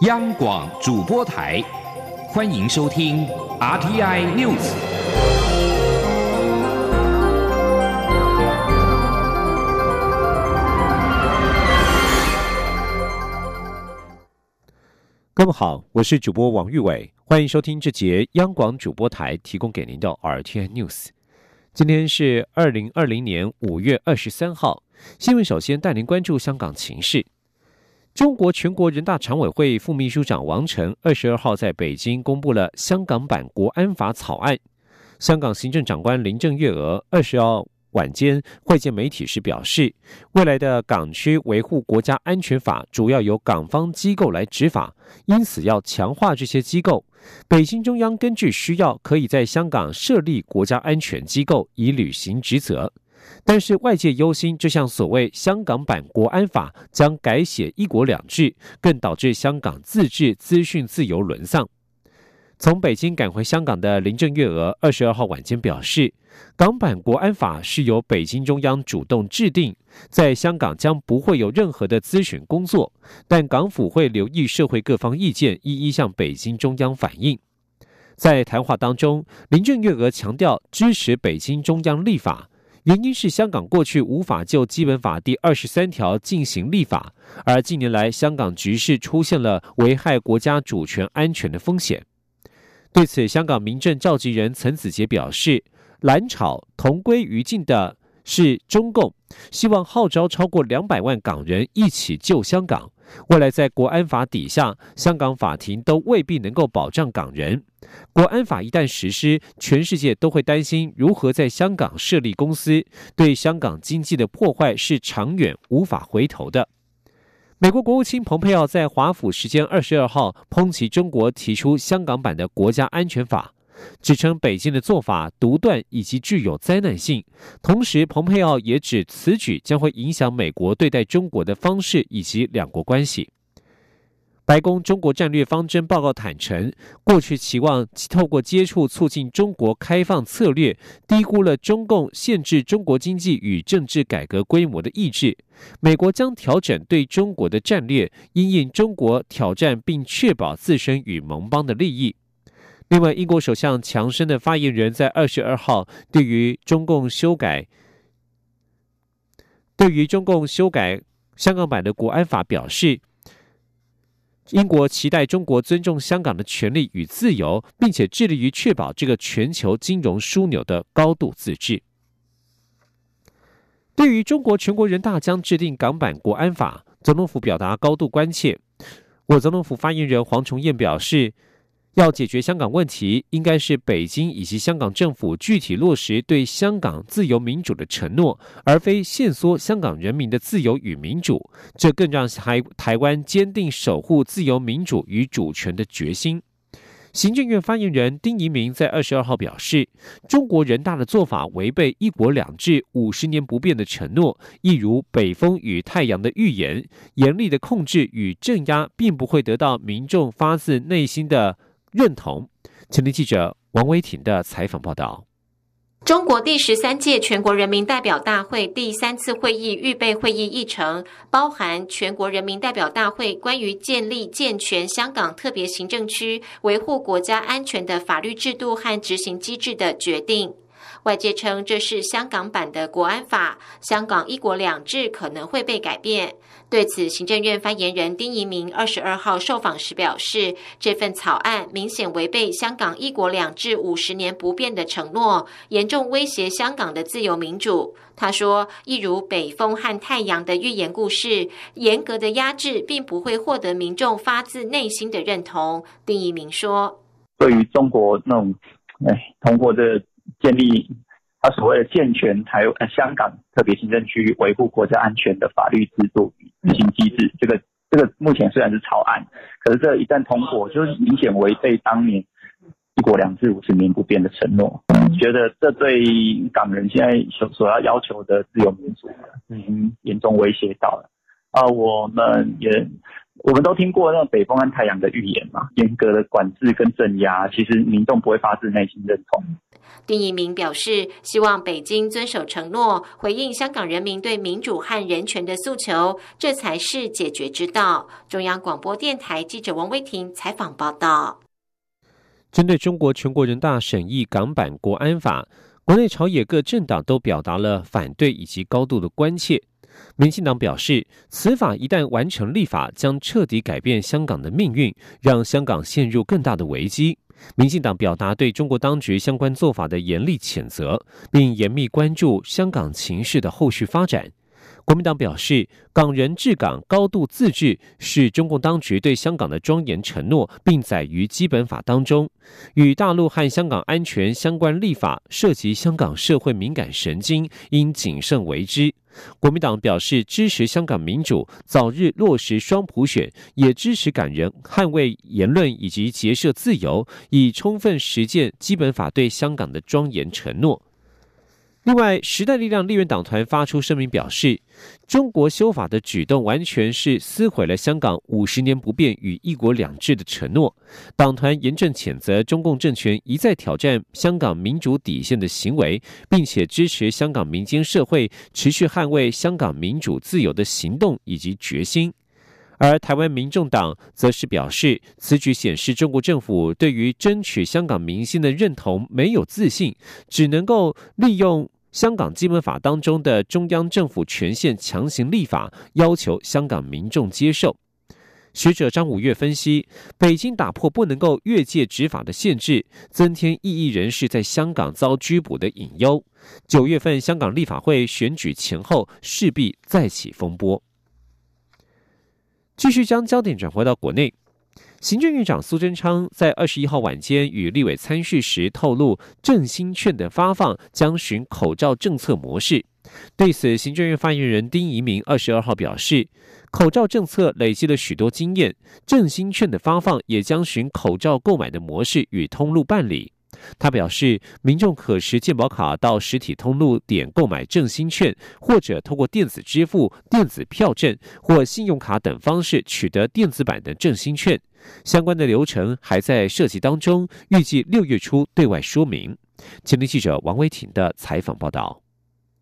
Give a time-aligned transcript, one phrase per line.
[0.00, 1.62] 央广主播台，
[2.28, 3.26] 欢迎收听
[3.60, 4.72] RTI News。
[15.34, 21.08] 各位好，我是主播王玉伟，欢迎收听这节央广主播台提供给您的 RTI News。
[21.74, 24.82] 今天是二零二零年五月二十三号，
[25.18, 27.26] 新闻首先带您关注香港情势。
[28.20, 34.58] 中国全国人大常委会副秘书长王晨二十二号在北京公布了香港版国安法草案。
[35.18, 39.94] 香港行政长官林郑月娥二十号晚间会见媒体时表示，
[40.32, 44.94] 未来的港区维护国家安全法主要由港方机构来执法，
[45.24, 47.02] 因此要强化这些机构。
[47.48, 52.92] 北京中央根据需要，可以在香港设立国家安全机构，以履行职责。
[53.44, 61.68] 但是外界忧心，这项所谓香港版国安法将改写“一国两制”，更导致香港自治资讯自由沦丧。
[62.58, 66.12] 从北京赶回香港的林郑月娥二十二号晚间表示，
[66.56, 69.74] 港版国安法是由北京中央主动制定，
[70.10, 72.92] 在香港将不会有任何的咨询工作，
[73.26, 77.38] 但港府会留意社会各方意见，一一向北京中央反映。
[78.14, 82.50] 在谈话当中，林郑月娥强调支持北京中央立法。
[82.84, 87.12] 原因是香港过去无法就基本法第二十三条进行立法，
[87.44, 92.04] 而近年来香港局势出现了危害国家主权安全的风险。
[92.92, 95.62] 对此，香港民政召集人陈子杰表示
[96.00, 99.14] ：“蓝草同归于尽的是中共，
[99.50, 102.90] 希望号召超过两百万港人一起救香港。”
[103.28, 107.62] 未来在国安法底下，香港法庭都未必能够保障港人。
[108.12, 112.84] 国安法一旦实施，全世界都会担心如何在香港设立公司，
[113.16, 116.68] 对香港经济的破坏是长远无法回头的。
[117.58, 123.52] 美国国务卿蓬佩奥在华府时间二十二号抨击中国提出香港版的国家安全法。
[124.00, 127.24] 指称北京的做法独断以及具有灾难性，
[127.62, 133.30] 同时，蓬佩奥也指此举将会影响美国对待中国的方式以及两国关系。
[134.46, 136.72] 白宫中国战略方针报告坦诚，
[137.04, 145.38] 过去期望透过接触促进中国开放策略，低估了中共限制中国经济与政治改革规模的意志。
[145.78, 152.16] 美国将调整对中国的战略，因应中国挑战，并确保自身与盟邦的利益。
[152.90, 157.68] 另外，英国首相强生的发言人，在二十二号对于中共修改
[159.76, 161.00] 对于中共修改
[161.36, 163.00] 香港版的国安法表示，
[164.50, 171.80] 英国期待中国尊重香港的权利与自由，并且致力于确保这个全球金融枢纽的高度自治。
[173.94, 178.58] 对于中国全国人大将制定港版国安法，总统府表达高度关切。
[179.26, 181.32] 我总统府发言人黄崇彦表示。
[181.94, 191.50] 要解决香港问题，应该是北京以及香港政府具体落实对香港自由民主的承诺，而非限缩香港人民的自由与民主。
[191.74, 196.40] 这更让台台湾坚定守护自由民主与主权的决心。
[197.12, 199.88] 行政院发言人丁仪明在二十二号表示，
[200.28, 211.58] 中国人大的做法违背“一国两制”五十年不变的承诺，一如北风与太阳的预言，严厉的控制与镇压，并不会得到民众发自内心的。
[211.92, 212.48] 认同。
[212.88, 215.24] 请听记者王威婷的采访报道：
[216.04, 230.54] 中国第十三届全国人民代表大会第三次会议预备会议议程，包含全国人民代表大会关于建立健全香港特别行政区、维护国家安全的法律制度和执行机制的决定。
[231.04, 236.34] 外界称这是香港版的国安法，香港一国两制可能会被改变。
[236.68, 247.96] 对此，行政院发言人丁仪明二十二号受访时表示，这份草案明显违背香港一国两制五十年不变的承诺，严重威胁香港的自由民主。
[248.14, 257.00] 他说：“一如北风和太阳的寓言故事，严格的压制并不会获得民众发自内心的认同。”丁仪明说
[257.38, 258.54] ：“对于中国那种，
[259.08, 259.82] 哎，通过这。”
[260.40, 260.90] 建立
[261.40, 267.60] 他所谓的健全台呃香港特别行政区维护国家安全的法律制度与执行机制，这个
[267.90, 269.26] 这个目前虽然是草案，
[269.60, 272.24] 可是这一旦通过，就是明显违背当年
[272.96, 274.82] 一国两制五十年不变的承诺。
[275.18, 276.04] 觉得这对
[276.52, 279.10] 港人现在所所要要求的自由民主，
[279.48, 281.10] 已经严重威胁到了。
[281.50, 282.88] 啊，我们也
[283.42, 289.42] 我们都听过那种北风和太阳的预言嘛，严格的管制跟镇压，其实民众不会发自内心认同。
[290.06, 298.08] 丁一鸣表示，希望北京遵守承诺，回应香港人民对民主和人权的诉求，这才是解决之道。
[298.28, 301.40] 中央广播电台记者王威婷采访报道。
[302.50, 305.46] 针对中国全国人大审议港版国安法，
[305.84, 309.62] 国内朝野各政党都表达了反对以及高度的关切。
[310.16, 317.18] 民进党表示，此法一旦完成立法，将彻底改变香港的命运，让香港陷入更大的危机。
[317.56, 321.02] 民进党表达对中国当局相关做法的严厉谴责，
[321.32, 324.30] 并严密关注香港情势的后续发展。
[324.84, 332.28] 国民党表示，港人治港、高度自治是中共当局对香港的庄严承诺，并载于基本法当中。
[332.74, 338.92] 与大陆和香港安全相关立法涉及香港社会敏感神经，应谨慎为之。
[339.38, 350.82] 国民党表示支持香港民主早日落实双普选，也支持港人捍卫言论以及结社自由，以充分实践基本法对香港的庄严承诺。
[351.84, 354.60] 另外，时代力量立院党团发出声明表示，
[355.06, 360.76] 中国修法的举动完全是撕毁了香港五十年不变与一国两制的承诺。
[361.16, 372.12] 党团严正谴责中共政权一再挑战香港民主底线的行为，并且支持香港民间社会持续捍卫香港民主自由的行动以及决心。
[372.80, 379.94] 而台湾民众党则是表示，此举显示中国政府对于争取香港民心的认同没有自信，
[380.28, 381.70] 只能够利用。
[381.92, 387.76] 香港基本法当中的中央政府权限强行立法，要求香港民众接受。
[388.54, 389.86] 学者张五月分析，
[390.16, 396.24] 北京打破不能够越界执法的限制，增添异议人士在香港遭拘捕的隐忧。
[396.66, 400.82] 九月份香港立法会选举前后，势必再起风波。
[402.80, 404.32] 继续将焦点转回到国内。
[405.02, 412.82] 行政院长苏贞昌在二十一号晚间与立委参叙时透露，振兴券的发放将循口罩政策模式。
[413.36, 416.26] 对此，行政院发言人丁仪明二十二号表示，
[416.70, 418.74] 口罩政策累积了许多经验，
[419.04, 423.34] 振兴券的发放也将循口罩购买的模式与通路办理。
[423.78, 434.60] 他表示，民众可持健保卡到实体通路点购买振兴券，或者通过电子支付、电子票证或信用卡等方式取得电子版的振兴券。
[435.04, 439.36] 相关的流程还在设计当中，预计六月初对外说明。
[439.84, 442.02] 前天记者王维婷的采访报道。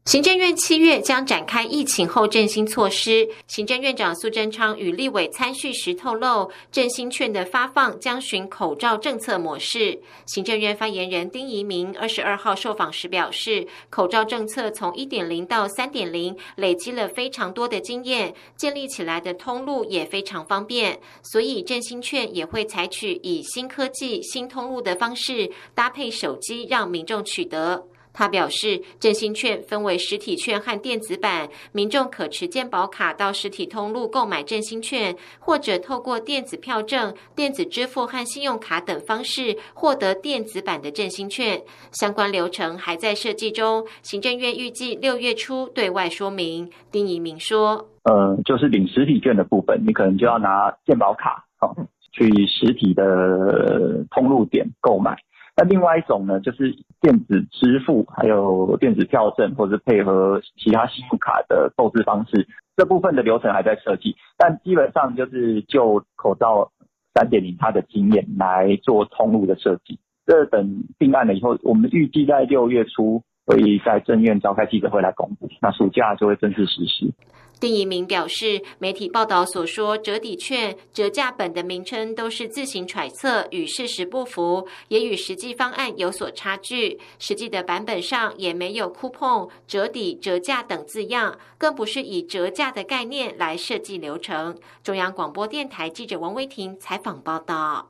[0.09, 3.29] 行政院七月将展开疫情后振兴措施。
[3.47, 10.01] 行政院长苏贞昌与立委参叙时透露，振兴券的发放将循口罩政策模式。
[10.25, 27.85] 行政院发言人丁仪明二十二号受访时表示，口罩政策从一点零到三点零，累积了非常多的经验，建立起来的通路也非常方便，所以振兴券也会采取以新科技、新通路的方式，搭配手机让民众取得。
[28.13, 41.63] 他表示，振兴券分为实体券和电子版，民众可持健保卡到实体通路购买振兴券，或者透过电子票证、电子支付和信用卡等方式获得电子版的振兴券。
[41.93, 46.71] 相关流程还在设计中，行政院预计六月初对外说明。
[46.91, 51.77] 丁仪明说：“呃，就是领实体券的部分，你可能就要拿健保卡，好
[52.13, 55.17] 去实体的通路点购买。”
[55.61, 62.47] 那另外一种呢，就是电子支付，还有电子票证，或者是配合其他信用卡的购置方式，
[62.77, 64.15] 这部分的流程还在设计。
[64.37, 66.71] 但基本上就是就口罩
[67.13, 69.99] 三点零它的经验来做通路的设计。
[70.25, 77.13] 这等定案了以后，我们预计在六月初会在正院召开记者会来公布，那暑假就会正式实施。
[77.61, 87.01] 丁一鸣表示，媒体报道所说折抵券、折价本的名称都是自行揣测，与事实不符，也与实际方案有所差距。
[87.19, 94.57] 实际的版本上也没有 coupon、折抵、折价等字样，更不是以折价的概念来设计流程。
[94.85, 97.89] 中央广播电台记者王威婷采访报道。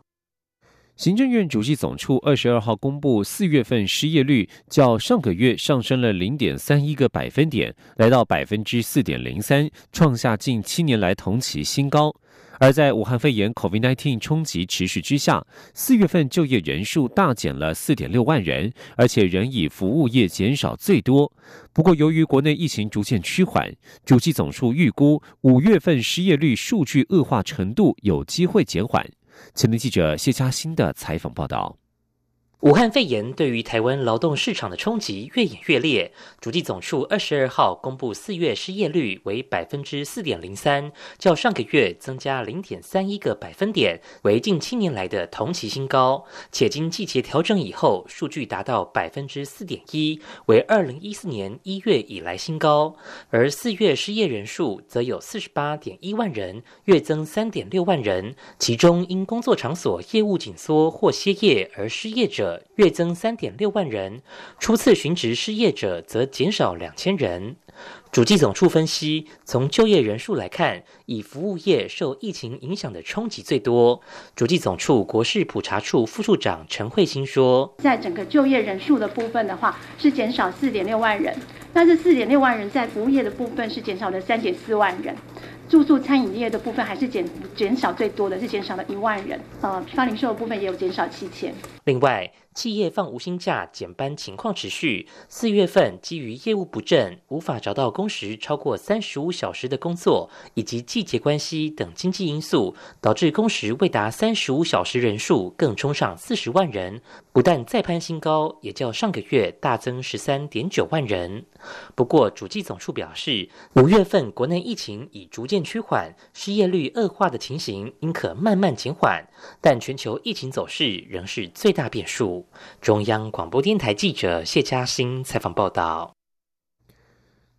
[0.98, 12.12] 行政院主计总处二十二号公布，四月份失业率较上个月上升了零点三一个百分点，来到百分之四点零三，创下近七年来同期新高。
[12.58, 21.32] 而在武汉肺炎 （COVID-19） 冲击持续之下，四月份就业人数大减了四点六万人，而且仍以服务业减少最多。
[21.72, 23.72] 不过，由于国内疫情逐渐趋缓，
[24.04, 29.08] 主计总数预估五月份失业率数据恶化程度有机会减缓。
[29.54, 31.76] 前天记者谢佳欣的采访报道。
[32.62, 36.12] 武汉肺炎对于台湾劳动市场的冲击越演越烈。
[36.40, 46.24] 主计总处二十二号公布四月失业率为百分之四点零三，较上个月增加零点三一个百分点，为近七年来的同期新高。
[46.50, 52.96] 且经季节调整以后，数据达到百分之四点一，为二零一四年一月以来新高。
[53.30, 62.47] 而四月失业人数则有四十八点一万人，月增三点六万人，其中因工作场所业务紧缩或歇业而失业者。
[62.76, 64.22] 月增三点六万人，
[64.58, 67.56] 初次寻职失业者则减少两千人。
[68.10, 74.00] 主计总处分析，从就业人数来看，以服务业受疫情影响的冲击最多。
[74.34, 81.36] 主计总处国事普查处副处长陈慧欣说：“在整个就业人数的部分的话，是减少四点六万人，
[81.72, 85.14] 但是四点六万人在服务业的部分是减少了三点四万人。”
[85.68, 89.38] 住宿餐饮业的部分还是减减少最多的，是减少了一万人。
[89.60, 91.54] 呃，批发零售的部分也有减少七千。
[91.84, 95.06] 另外，企业放无薪假减班情况持续。
[95.28, 107.00] 四月份基于业务不振，无法找到工时超过三十五小时的工作，以及季节关系等经济因素，导致工时未达三十五小时人数更冲上四十万人，
[107.32, 111.44] 不但再攀新高，也较上个月大增十三点九万人。
[111.94, 119.24] 不过，主计总处表示，五月份国内疫情已逐渐趋缓，失业率恶化的情形应可慢慢减缓，
[119.60, 122.44] 但全球疫情走势仍是最大变数。
[122.80, 126.12] 中央广播电台记者谢嘉欣采访报道。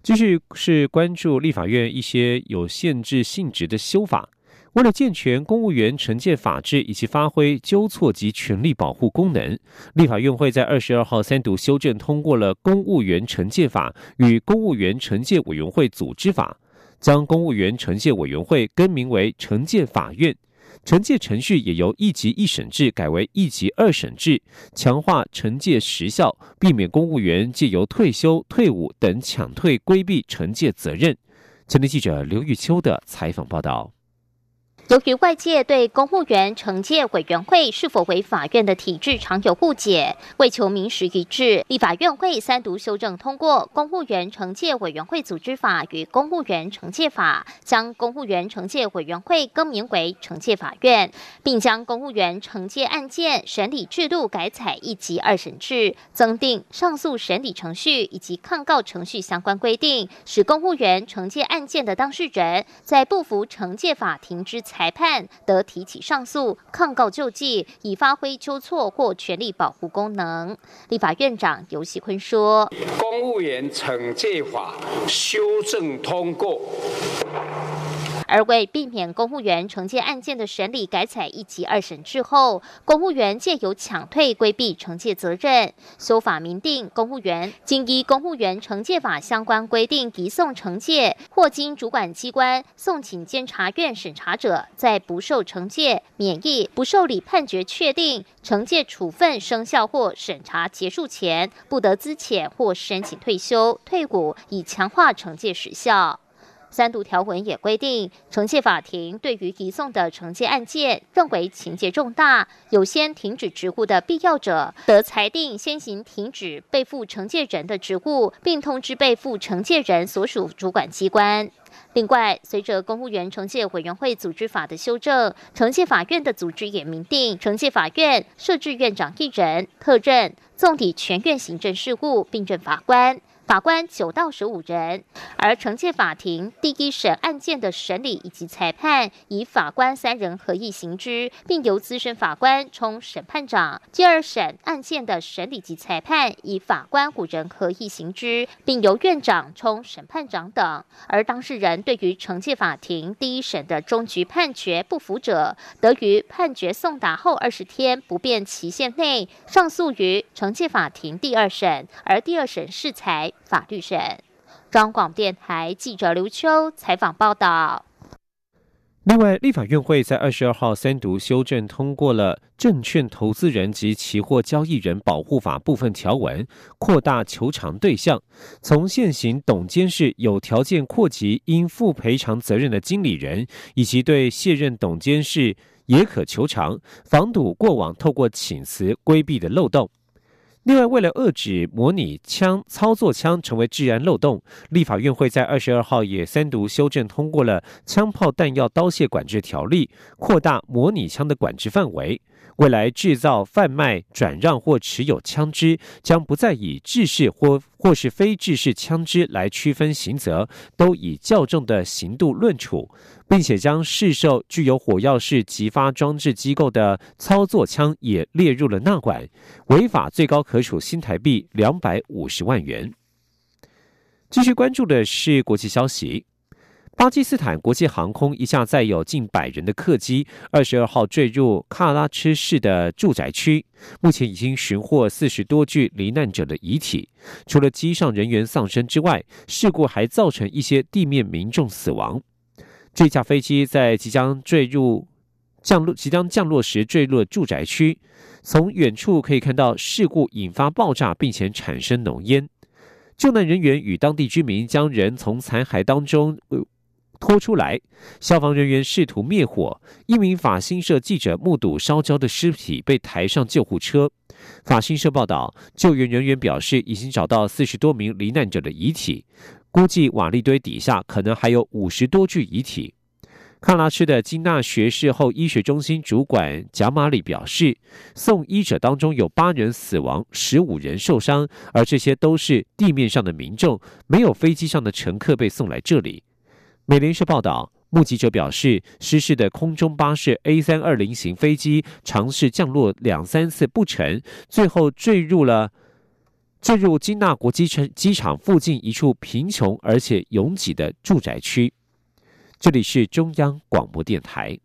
[0.03, 4.29] 继续是关注立法院一些有限制性质的修法。
[4.73, 9.57] 为了健全公务员惩戒法制以及发挥纠错及权利保护功能，
[9.93, 13.95] 立法院会在二十二号三读修正通过了《公务员惩戒法》
[14.27, 16.57] 与《公务员惩戒委员会组织法》，
[16.99, 20.35] 将公务员惩戒委员会更名为惩戒法院，
[20.85, 24.41] 惩戒程序也由一级一审制改为一级二审制，
[24.73, 31.15] 强化惩戒时效，避免公务员借由退休、退伍等抢退规避惩戒责任。
[31.67, 33.98] 前天记者刘玉秋的采访报道。
[34.89, 51.11] 由于外界对公务员惩戒委员会是否为法院的体制常有误解，为求名实一致，立法院会三读修正通过《公务员惩戒委员会组织法》与《公务员惩戒法》，将公务员惩戒委员会更名为惩戒法院，
[51.43, 64.78] 并将公务员惩戒案件审理制度改采一级二审制，增订上诉审理程序以及抗告程序相关规定，使公务员惩戒案件的当事人在不服惩戒法庭之裁。
[64.79, 70.55] 裁判得提起上诉、抗告救济，以发挥纠错或权力保护功能。
[70.87, 76.61] 立法院长游锡坤说：“公务员惩戒法修正通过。”
[78.29, 106.19] 而为避免公务员惩戒案件的审理改采一级二审制后，公务员借由抢退规避惩戒责任，修法明定，公务员经依公务员惩戒法相关规定移送惩戒，或经主管机关送请监察院审查者，在不受惩戒、免疫、不受理判决确定、惩戒处分生效或审查结束前，不得资遣或申请退休、退股，以强化惩戒时效。
[106.71, 121.49] 三读条文也规定，惩戒法庭对于移送的惩戒案件，认为情节重大，有先停止职务的必要者，得裁定先行停止被负惩戒人的职务，并通知被负惩戒人所属主管机关。
[121.93, 133.19] 另外，随着公务员惩戒委员会组织法的修正，惩戒法院的组织也明定，惩戒法院设置院长一人，特任纵抵全院行政事务，并任法官。
[133.49, 135.03] 法官九到十五人，
[135.35, 150.83] 而惩戒法庭第一审案件的审理以及裁判，以法官三人合议行之，并由资深法官充审判长；第二审案件的审理及裁判，以法官五人合议行之，并由院长充审判长等。
[151.07, 163.33] 而当事人对于惩戒法庭第一审的终局判决不服者，得于判决送达后二十天不变期限内上诉于惩戒法庭第二审，而第二审释裁。
[163.49, 163.99] 法律审，
[164.69, 167.83] 中广电台记者刘秋采访报道。
[169.05, 176.45] 另外，立法院会在二十二号三读修正通过了《证券投资人及期货交易人保护法》部分条文，
[176.77, 178.21] 扩大求偿对象，
[178.61, 189.89] 从现行董监事有条件扩及应负赔偿责任的经理人，以及对卸任董监事也可求偿，防堵过往透过请辞规避的漏洞。
[190.63, 199.85] 另外，为了遏止模拟枪操作枪成为治安漏洞，立法院会在二十二号也三读修正通过了《枪炮弹药刀械管制条例》，
[200.17, 202.21] 扩大模拟枪的管制范围。
[202.57, 212.89] 未来制造、贩卖、转让或持有枪支，将不再以制式或或是非制式枪支来区分刑责，都以较重的刑度论处，
[213.27, 219.27] 并且将市售具有火药式激发装置机构的操作枪也列入了纳管，
[219.67, 222.93] 违法最高可处新台币两百五十万元。
[224.29, 226.25] 继续关注的是国际消息。
[226.99, 233.65] 巴基斯坦国际航空一架载有近百人的客机，二十二号坠入喀拉吃市的住宅区，
[234.01, 237.07] 目前已经寻获四十多具罹难者的遗体。
[237.45, 242.21] 除了机上人员丧生之外，事故还造成一些地面民众死亡。
[242.93, 245.07] 这架飞机在即将坠入
[245.61, 247.97] 降落即将降落时坠入了住宅区，
[248.41, 252.49] 从远处可以看到事故引发爆炸，并且产生浓烟。
[253.15, 256.37] 救难人员与当地居民将人从残骸当中。
[257.19, 257.79] 拖出来，
[258.19, 259.79] 消防人员试图灭火。
[260.07, 264.09] 一名法新社记者目睹烧焦的尸体被抬上救护车。
[264.63, 269.25] 法新社报道，救援人员表示，已经找到四十多名罹难者的遗体，
[269.69, 272.93] 估计瓦砾堆底下可能还有五十多具遗体。
[273.59, 277.77] 喀拉区的金纳学士后医学中心主管贾马里表示，
[278.15, 286.23] 送医者当中有八人死亡，十五人受伤，而这些都是地面上的民众，没有飞机上的乘客被送来这里。
[286.89, 295.71] 美联社报道，目击者表示，失事的空中巴士 A 三二零型飞机尝试降落两三次不成，最后坠入了
[296.59, 301.71] 坠入金纳国际城机场附近一处贫穷而且拥挤的住宅区。
[302.59, 304.57] 这里是中央广播电台。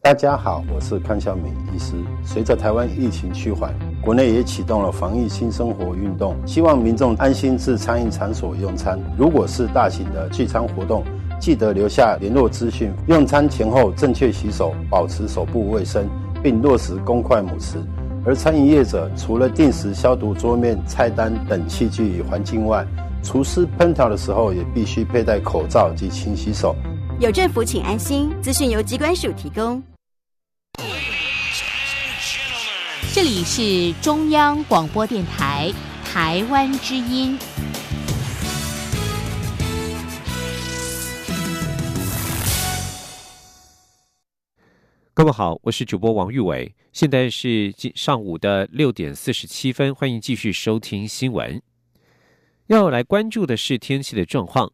[0.00, 1.92] 大家好，我是康小敏医师。
[2.24, 8.98] 随着台湾疫情趋缓，国内也启动了防疫新生活运动，希望民众安心至餐饮场所用餐。
[9.18, 11.04] 如果是大型的聚餐活动，
[11.38, 16.08] 记得留下联络资讯，用餐前后正确洗手，保持手部卫生，
[16.42, 17.76] 并落实公筷母匙。
[18.24, 22.84] 而餐饮业者除了定时消毒桌面、菜单等器具与环境外，
[23.22, 26.74] 厨师烹调的时候也必须佩戴口罩及勤洗手。
[27.20, 28.30] 有政府，请安心。
[28.42, 29.82] 资讯由机关署提供。
[33.12, 35.72] 这里是中央广播电台
[36.04, 37.38] 台湾之音。
[45.16, 51.62] 各位好，我是主播王玉伟，现在是上午的六点四十七分，欢迎继续收听新闻。
[52.66, 54.70] 要来关注的是天气的状况。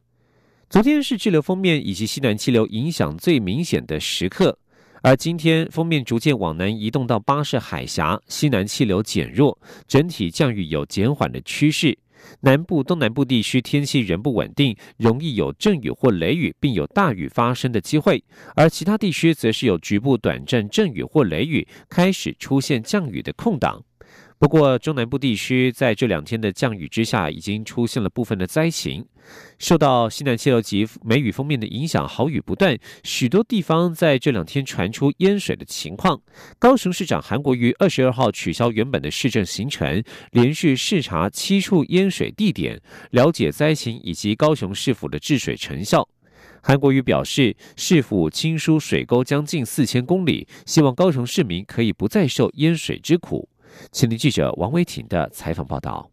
[0.68, 4.58] 昨天是滞留封面以及西南气流影响最明显的时刻，
[5.02, 11.96] 而今天封面逐渐往南移动到巴士海峡，西南气流减弱，整体降雨有减缓的趋势。
[12.40, 18.22] 南部、东南部地区天气仍不稳定，容易有阵雨或雷雨，并有大雨发生的机会。
[18.54, 23.82] 而其他地区则是有局部短暂阵雨或雷雨，开始出现降雨的空档。
[24.42, 29.06] 不过，中南部地区在这两天的降雨之下，已经出现了部分的灾情。
[29.56, 36.20] 受到西南气流及梅雨封面的影响，好雨不断，许多地方在这两天传出淹水的情况。
[36.58, 40.02] 高雄市长韩国瑜二十二号取消原本的市政行程，
[40.32, 46.08] 连续视察七处淹水地点，了解灾情以及高雄市府的治水成效。
[46.60, 53.48] 韩国瑜表示，市府清疏水沟将近四千公里，希望高雄市民可以不再受淹水之苦。
[53.90, 56.08] 请听记者王维婷的采访报道。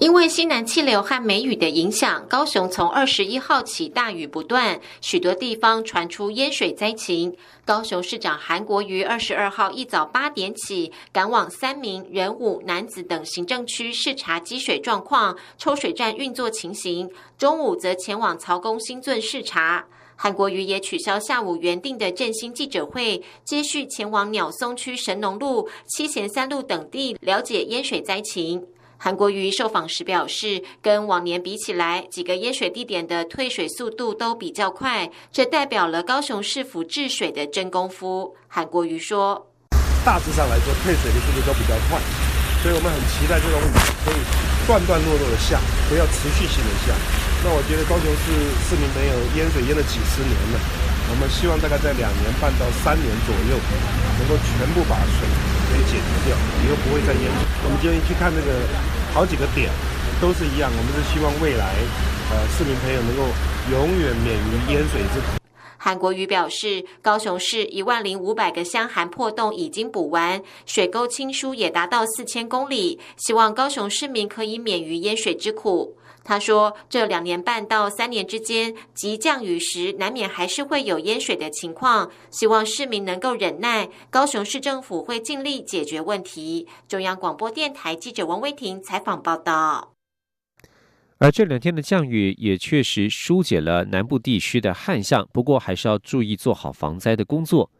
[0.00, 7.36] 因为西南气流和梅雨的影响，高雄从二十一号起大雨不断，许多地方传出淹水灾情。
[7.64, 17.08] 高雄市长韩国瑜二十二号一早八点起，赶往三明、仁武、男子等行政区视察积水状况、抽水站运作情形。
[17.38, 19.86] 中午则前往曹公新圳视察。
[20.16, 28.64] 韩国瑜也取消下午原定的振兴记者会，接续前往鸟松区神农路、七贤三路等地了解淹水灾情。
[28.96, 38.34] 韩国瑜受访时表示，跟往年比起来，几个淹水地点的退水速度都比较快，这代表了高雄市府治水的真功夫。
[38.48, 39.46] 韩国瑜说
[40.06, 42.00] ：“大致上来说，退水的速度都比较快，
[42.62, 43.74] 所以我们很期待这种雨
[44.04, 46.94] 可以断断落落的下，不要持续性的下。”
[47.44, 48.32] 那我觉得高雄市
[48.64, 50.56] 市民朋友淹水淹了几十年了，
[51.12, 53.60] 我们希望大概在两年半到三年左右，
[54.16, 55.28] 能够全部把水
[55.68, 56.32] 给解决掉，
[56.64, 57.44] 以后不会再淹水。
[57.64, 58.64] 我们今天去看那个
[59.12, 59.68] 好几个点，
[60.24, 61.76] 都是一样，我们是希望未来，
[62.32, 63.28] 呃，市民朋友能够
[63.76, 65.36] 永远免于淹水之苦。
[65.76, 75.94] 韩国瑜表示，高雄市一万零五百个箱涵破洞已经补完，水沟清疏也达到四千公里，希望高雄市民可以免于淹水之苦。
[76.24, 83.90] 他说，这两年半到三年之间，急降雨时难免还是会有淹水的情况，希望市民能够忍耐。
[84.08, 86.66] 高雄市政府会尽力解决问题。
[86.88, 89.92] 中央广播电台记者王威婷采访报道。
[91.18, 97.70] 而这两天的降雨也确实疏解了南部地区的旱象，不过还是要注意做好防灾的工作。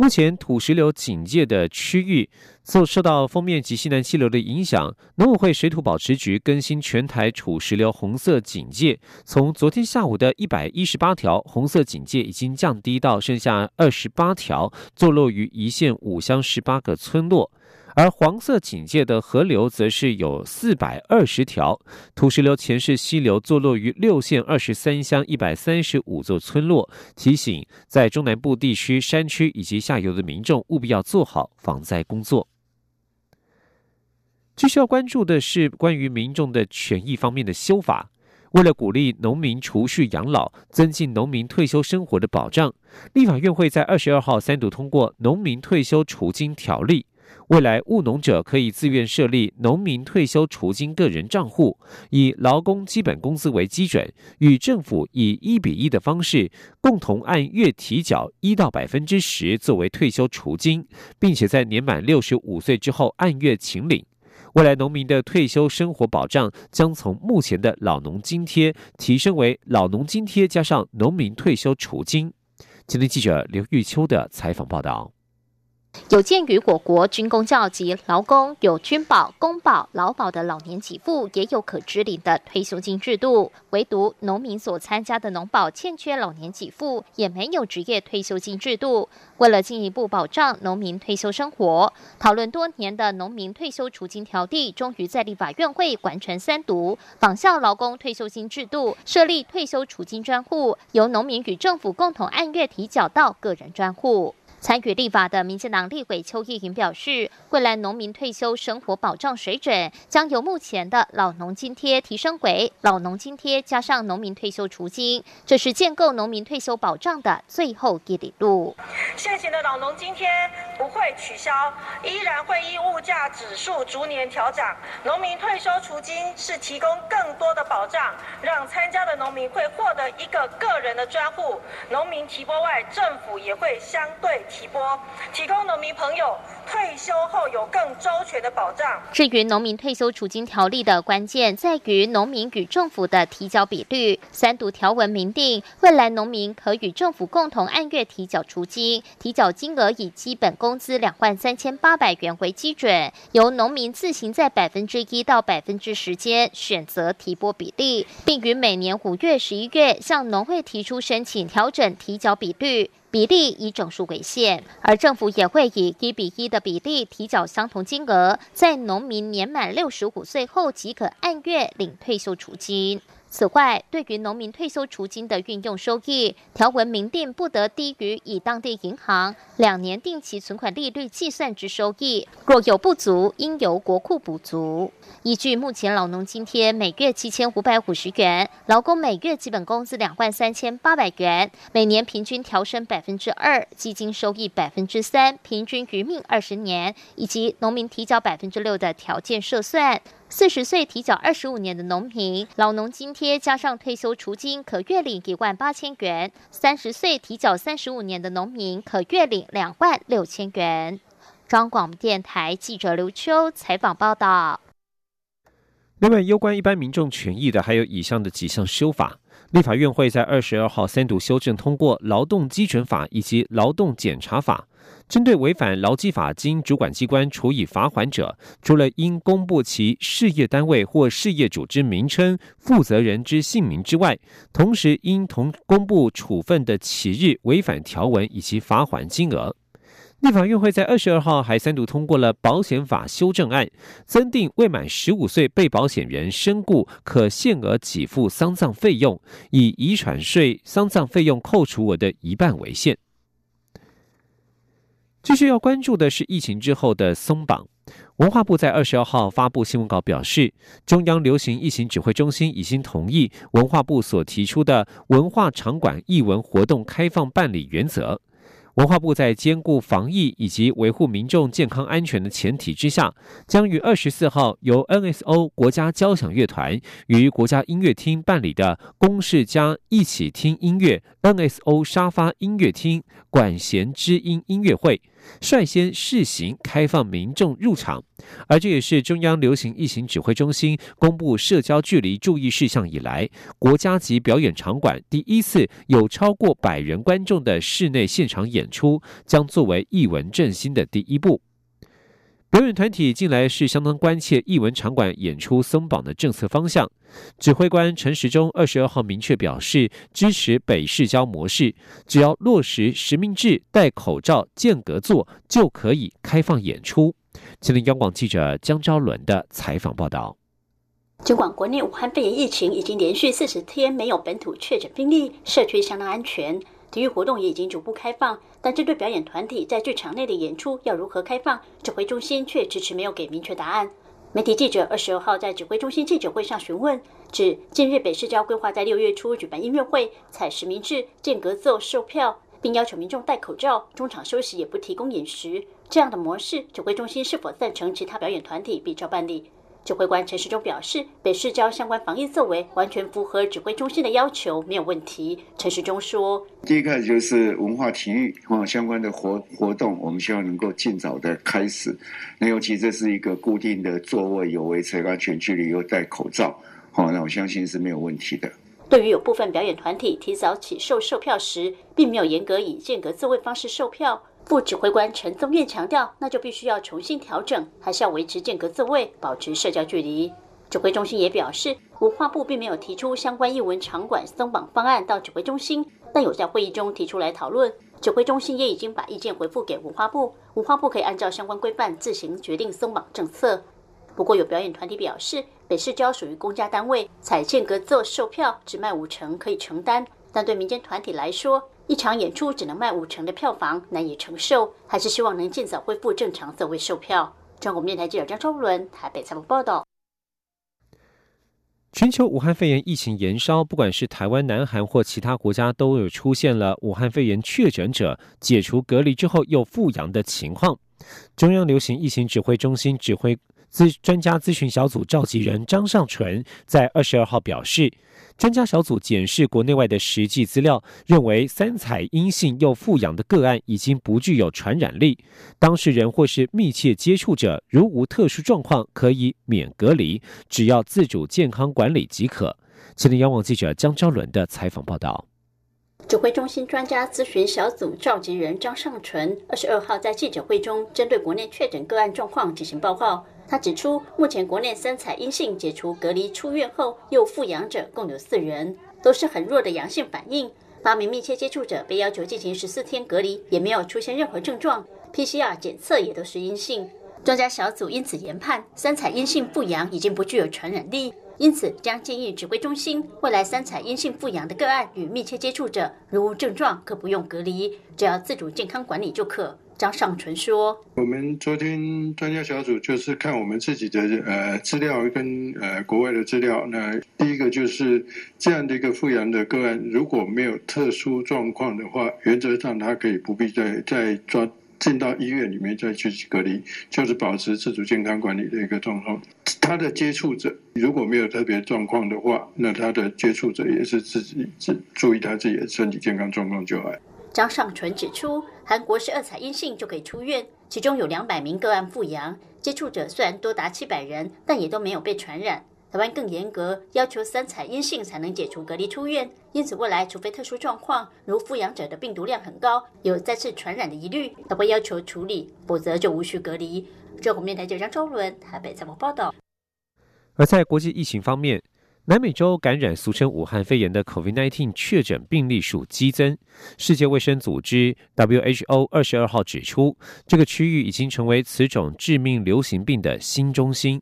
[0.00, 2.26] 目前土石流警戒的区域，
[2.64, 17.52] 受受到封面及西南气流的影响，农委会水土保持局更新全台土石流红色警戒，从昨天下午的一百一十八条红色警戒已经降低到剩下二十八条，坐落于一线五乡十八个村落。
[17.94, 21.78] 而黄色警戒的河流则是有四百二十条，
[22.14, 32.46] 土石流前世溪流坐落于六县二十三乡一百三十五座村落，提醒在中南部地区山区以及下游的民众务必要做好防灾工作。
[34.56, 38.10] 最需要关注的是关于民众的权益方面的修法，
[38.52, 42.74] 为了鼓励农民储蓄养老，增进农民退休生活的保障，
[43.14, 47.06] 立法院会在二十二号三读通过《农民退休储金条例》。
[47.50, 51.76] 未来务农者可以自愿设立农民退休储金个人账户，
[52.10, 54.08] 以劳工基本工资为基准，
[54.38, 56.48] 与政府以一比一的方式，
[56.80, 60.86] 共同按月提缴一到百分之十作为退休储金，
[61.18, 64.06] 并且在年满六十五岁之后按月请领。
[64.54, 72.32] 未来农民的退休生活保障将从目前的老农津贴提升为老农津贴加上农民退休储金。
[72.86, 75.10] 今天记者刘玉秋的采访报道。
[76.10, 89.08] 有鉴于我国军工教及劳工有军保、公保、劳保的老年给付，也有可支领的退休金制度，唯独农民所参加的农保欠缺老年给付，也没有职业退休金制度。
[89.38, 104.34] 为了进一步保障农民退休生活，讨论多年的农民退休储金条例，终于在立法院会完成三读，仿效劳工退休金制度，设立退休储金专户，由农民与政府共同按月提缴到个人专户。
[104.60, 118.76] 参与立法的民进党立委邱意莹表示，未来农民退休生活保障水准将由目前的老农津贴提升为老农津贴加上农民退休除金，这是建构农民退休保障的最后一里路。
[119.16, 120.28] 现行的老农津贴
[120.76, 121.50] 不会取消，
[122.04, 124.62] 依然会依物价指数逐年调整。
[125.04, 131.58] 农民退休除金是提供更多的保障，让参加的农民会获得一个个人的专户。
[131.88, 134.44] 农民提拨外，政府也会相对。
[134.50, 134.80] 提拨，
[135.32, 136.36] 提供农民朋友
[136.66, 139.00] 退休后有更周全的保障。
[139.12, 144.18] 至于农民退休储金条例的关键在于农民与政府的提缴比率。
[144.32, 162.90] 三读条文明定，未来农民可与政府共同按月提缴储金，提缴金额以基本工资两万三千八百元为基准，由农民自行在百分之一到百分之十间选择提拨比例，并于每年五月、十一月向农会提出申请调整提缴比率。
[163.10, 173.00] 比例以整数为限，而政府也会以一比一的比例提缴相同金额，在农民年满六十五岁后即可按月领退休储金。
[173.30, 184.92] 此外，对于农民退休储金的运用收益，条文明定不得低于以当地银行两年定期存款利率计算之收益，若有不足，应由国库补足。
[185.22, 200.00] 依据目前老农津贴每月七千五百五十元，劳工每月基本工资两万三千八百元，每年平均调升百分之二，基金收益百分之三，平均余命二十年，以及农民提交百分之六的条件设算。
[200.32, 211.00] 四十岁提缴二十五年的农民，老农津贴加上退休除金，可月领一万八千元；三十岁提缴三十五年的农民，可月领两万六千元。
[211.48, 214.60] 张广电台记者刘秋采访报道。
[216.00, 219.18] 另外，有关一般民众权益的，还有以上的几项修法。
[219.50, 224.66] 立法院会在二十二号三读修正通过《劳动基准法》以及《劳动检查法》。
[225.10, 234.18] 针对违反劳基法经主管机关处以罚款者，除了应公布其事业单位或事业组织名称、负责人之姓名之外，
[234.54, 239.54] 同时应同公布处分的起日、违反条文以及罚款金额。
[240.20, 243.66] 立法院会在二十二号还三度通过了保险法修正案，
[244.04, 249.18] 增订未满十五岁被保险人身故可限额给付丧葬费用，
[249.50, 252.98] 以遗产税丧葬费用扣除额的一半为限。
[255.22, 257.66] 继续要关注的是疫情之后的松绑。
[258.16, 260.52] 文化部在二十二号发布新闻稿表示，
[260.84, 268.20] 中央流行疫情指挥中心已经同意文化部所提出的文化场馆艺文活动开放办理原则。
[268.74, 273.14] 文化部在兼顾防疫以及维护民众健康安全的前提之下，
[273.46, 285.00] 将于二十四号由 NSO 国家交响乐团与国家音乐厅办理的“公事家一起听音乐 ”NSO 沙发音乐厅管弦之音音乐会。
[285.40, 288.02] 率先试行开放民众入场，
[288.48, 293.28] 而这也是中央流行疫情指挥中心公布社交距离注意事项以来，
[293.58, 301.40] 国家级表演场馆第一次有超过百人观众的室内现场演出，将作为艺文振兴的第一步。
[302.50, 306.90] 表演团体近来是相当关切艺文场馆演出松绑的政策方向。
[307.38, 311.72] 指挥官陈时中二十二号明确表示，支持北市郊模式，
[312.08, 317.14] 只要落实实名制、戴口罩、间隔座，就可以开放演出。
[317.60, 320.36] 吉林央广记者江昭伦的采访报道。
[321.22, 326.60] 尽管国内武汉肺炎疫情已经连续四十天没有本土确诊病例，社区相当安全。
[326.90, 333.90] 体育活动也已经逐步开放，但针对表演团体在剧场内的演出要如何开放，指挥中心却迟迟没有给明确答案。
[334.32, 337.00] 媒体记者二十二号在指挥中心记者会上询问，
[337.32, 349.50] 指近日北市交规划在六月初举办音乐会，采实名制、间隔座售票，并要求民众戴口罩，中场休息也不提供饮食，这样的模式，指挥中心是否赞成其他表演团体比照办理？
[349.84, 355.38] 指挥官陈时中表示，北市交相关防疫作为完全符合指挥中心的要求，没有问题。
[355.58, 361.96] 陈时中说：“第一个就是文化体育啊相关的活活动，我们希望能够尽早的开始。
[362.38, 366.56] 那尤其这是一个固定的座位，有维持安全距离，又戴口罩，
[366.92, 368.50] 好，那我相信是没有问题的。”
[368.88, 374.20] 对于有部分表演团体提早起售售票时，并没有严格以间隔座位方式售票。
[374.50, 380.32] 副指挥官陈宗彦强调，那就必须要重新调整，还是要维持间隔座位，保持社交距离。
[380.68, 387.72] 指挥中心也表示，文化部并没有提出相关艺文场馆松绑方案到指挥中心，但有在会议中提出来讨论。
[388.00, 393.62] 指挥中心也已经把意见回复给文化部，文化部可以按照相关规范自行决定松绑政策。
[394.16, 407.34] 不过有表演团体表示，北市交属于公家单位，采间隔座售票只卖五成可以承担，但对民间团体来说，一场演出只能卖五成的票房，难以承受，还是希望能尽早恢复正常座位售票。
[407.58, 409.84] 中国电台记者张昭伦台北采访报道。
[411.90, 420.78] 全球武汉肺炎疫情延烧，不管是台湾、南韩或其他国家，都有出现了武汉肺炎确诊者解除隔离之后又复阳的情况。
[421.34, 423.36] 中央流行疫情指挥中心指挥
[423.72, 427.92] 咨专家咨询小组召集人张尚纯在二十二号表示。
[428.36, 435.18] 专家小组检视国内外的实际资料，认为三采阴性又复阳的个案已经不具有传染力，
[435.58, 442.56] 当事人或是密切接触者如无特殊状况，可以免隔离，只要自主健康管理即可。
[442.96, 445.26] 吉林央网记者江昭伦的采访报道。
[446.08, 453.26] 指挥中心专家咨询小组召集人张尚纯二十二号在记者会中，针对国内确诊个案状况进行报告。
[453.50, 460.48] 他指出，目前国内三采阴性解除隔离出院后又复阳者共有四人，都是很弱的阳性反应。
[460.84, 466.88] 八名密切接触者被要求进行十四天隔离，也没有出现任何症状，PCR 检测也都是阴性。
[467.24, 479.58] 专家小组因此研判，三采阴性复阳已经不具有传染力，因此将建议指挥中心，未来三采阴性复阳的个案与密切接触者如无症状，可不用隔离，只要自主健康管理就可。
[479.80, 486.66] 张尚纯说：“我们昨天专家小组就是看我们自己的呃资料跟呃国外的资料。
[486.66, 488.04] 那第一个就是
[488.38, 494.46] 这样的一个复阳的个案，如果没有特殊状况的话，原则上他可以不必再再抓
[494.78, 499.18] 进到医院里面再去隔离，就是保持自主健康管理的一个状况。
[499.62, 506.92] 他的接触者如果没有特别状况的话，那他的接触者也是自己自注意他自己的身体健康状况就好。”
[507.32, 515.64] 张尚纯指出，韩国是二采阴性就可以出院，其中有两百名个案复阳，接触者虽然多达七百人，但也都没有被传染。
[515.92, 526.86] 台湾更严格，要求三采阴性才能解除隔离出院，因此未来除非特殊状况，如复阳者的病毒量很高，有再次传染的疑虑，才会要求处理，否则就无需隔离。
[527.22, 529.32] 中国面台记者张周伦台北采访报道。
[530.34, 531.62] 而在国际疫情方面。
[532.06, 536.36] 南美洲感染俗称武汉肺炎的 COVID-19 确诊病例数激增。
[536.76, 544.00] 世界卫生组织 WHO 二十二号指出，这个区域已经成为此种致命流行病的新中心。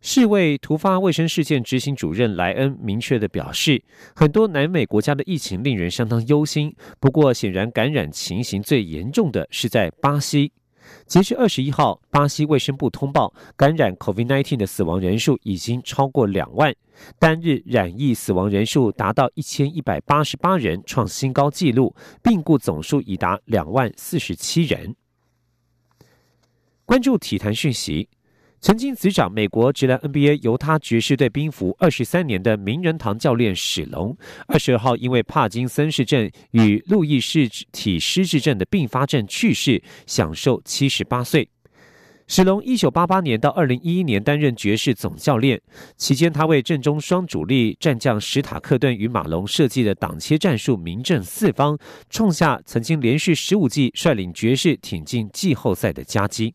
[0.00, 3.82] 世卫突发卫生事件执行主任莱恩明确的表示，
[4.14, 6.74] 很多南美国家的疫情令人相当忧心。
[6.98, 10.52] 不过，显然感染情形最严重的是在巴西。
[11.06, 16.74] 截至二十一号，巴西卫生部通报感染 COVID-19 的死亡人数已经超过两万，
[17.18, 24.94] 单日染疫死亡人数达到一千一百八十八人，创新高纪录，病故总数已达两万四十七人。
[26.84, 28.08] 关注体坛讯息。
[28.58, 34.16] 曾经执掌美国职篮 NBA 犹他爵士队兵符二十三年的名人堂教练史龙，
[34.48, 41.48] 二十二号因为帕金森氏症与路易氏体失智症的并发症去世，享受七十八岁。
[42.26, 45.60] 史龙一九八八年到二零一一年担任爵士总教练，
[45.96, 51.78] 期间他为阵中双主力战将史塔克顿与马龙设计的挡切战术名震四方，
[52.10, 56.54] 创下曾经连续十五季率领爵士挺进季后赛的佳绩。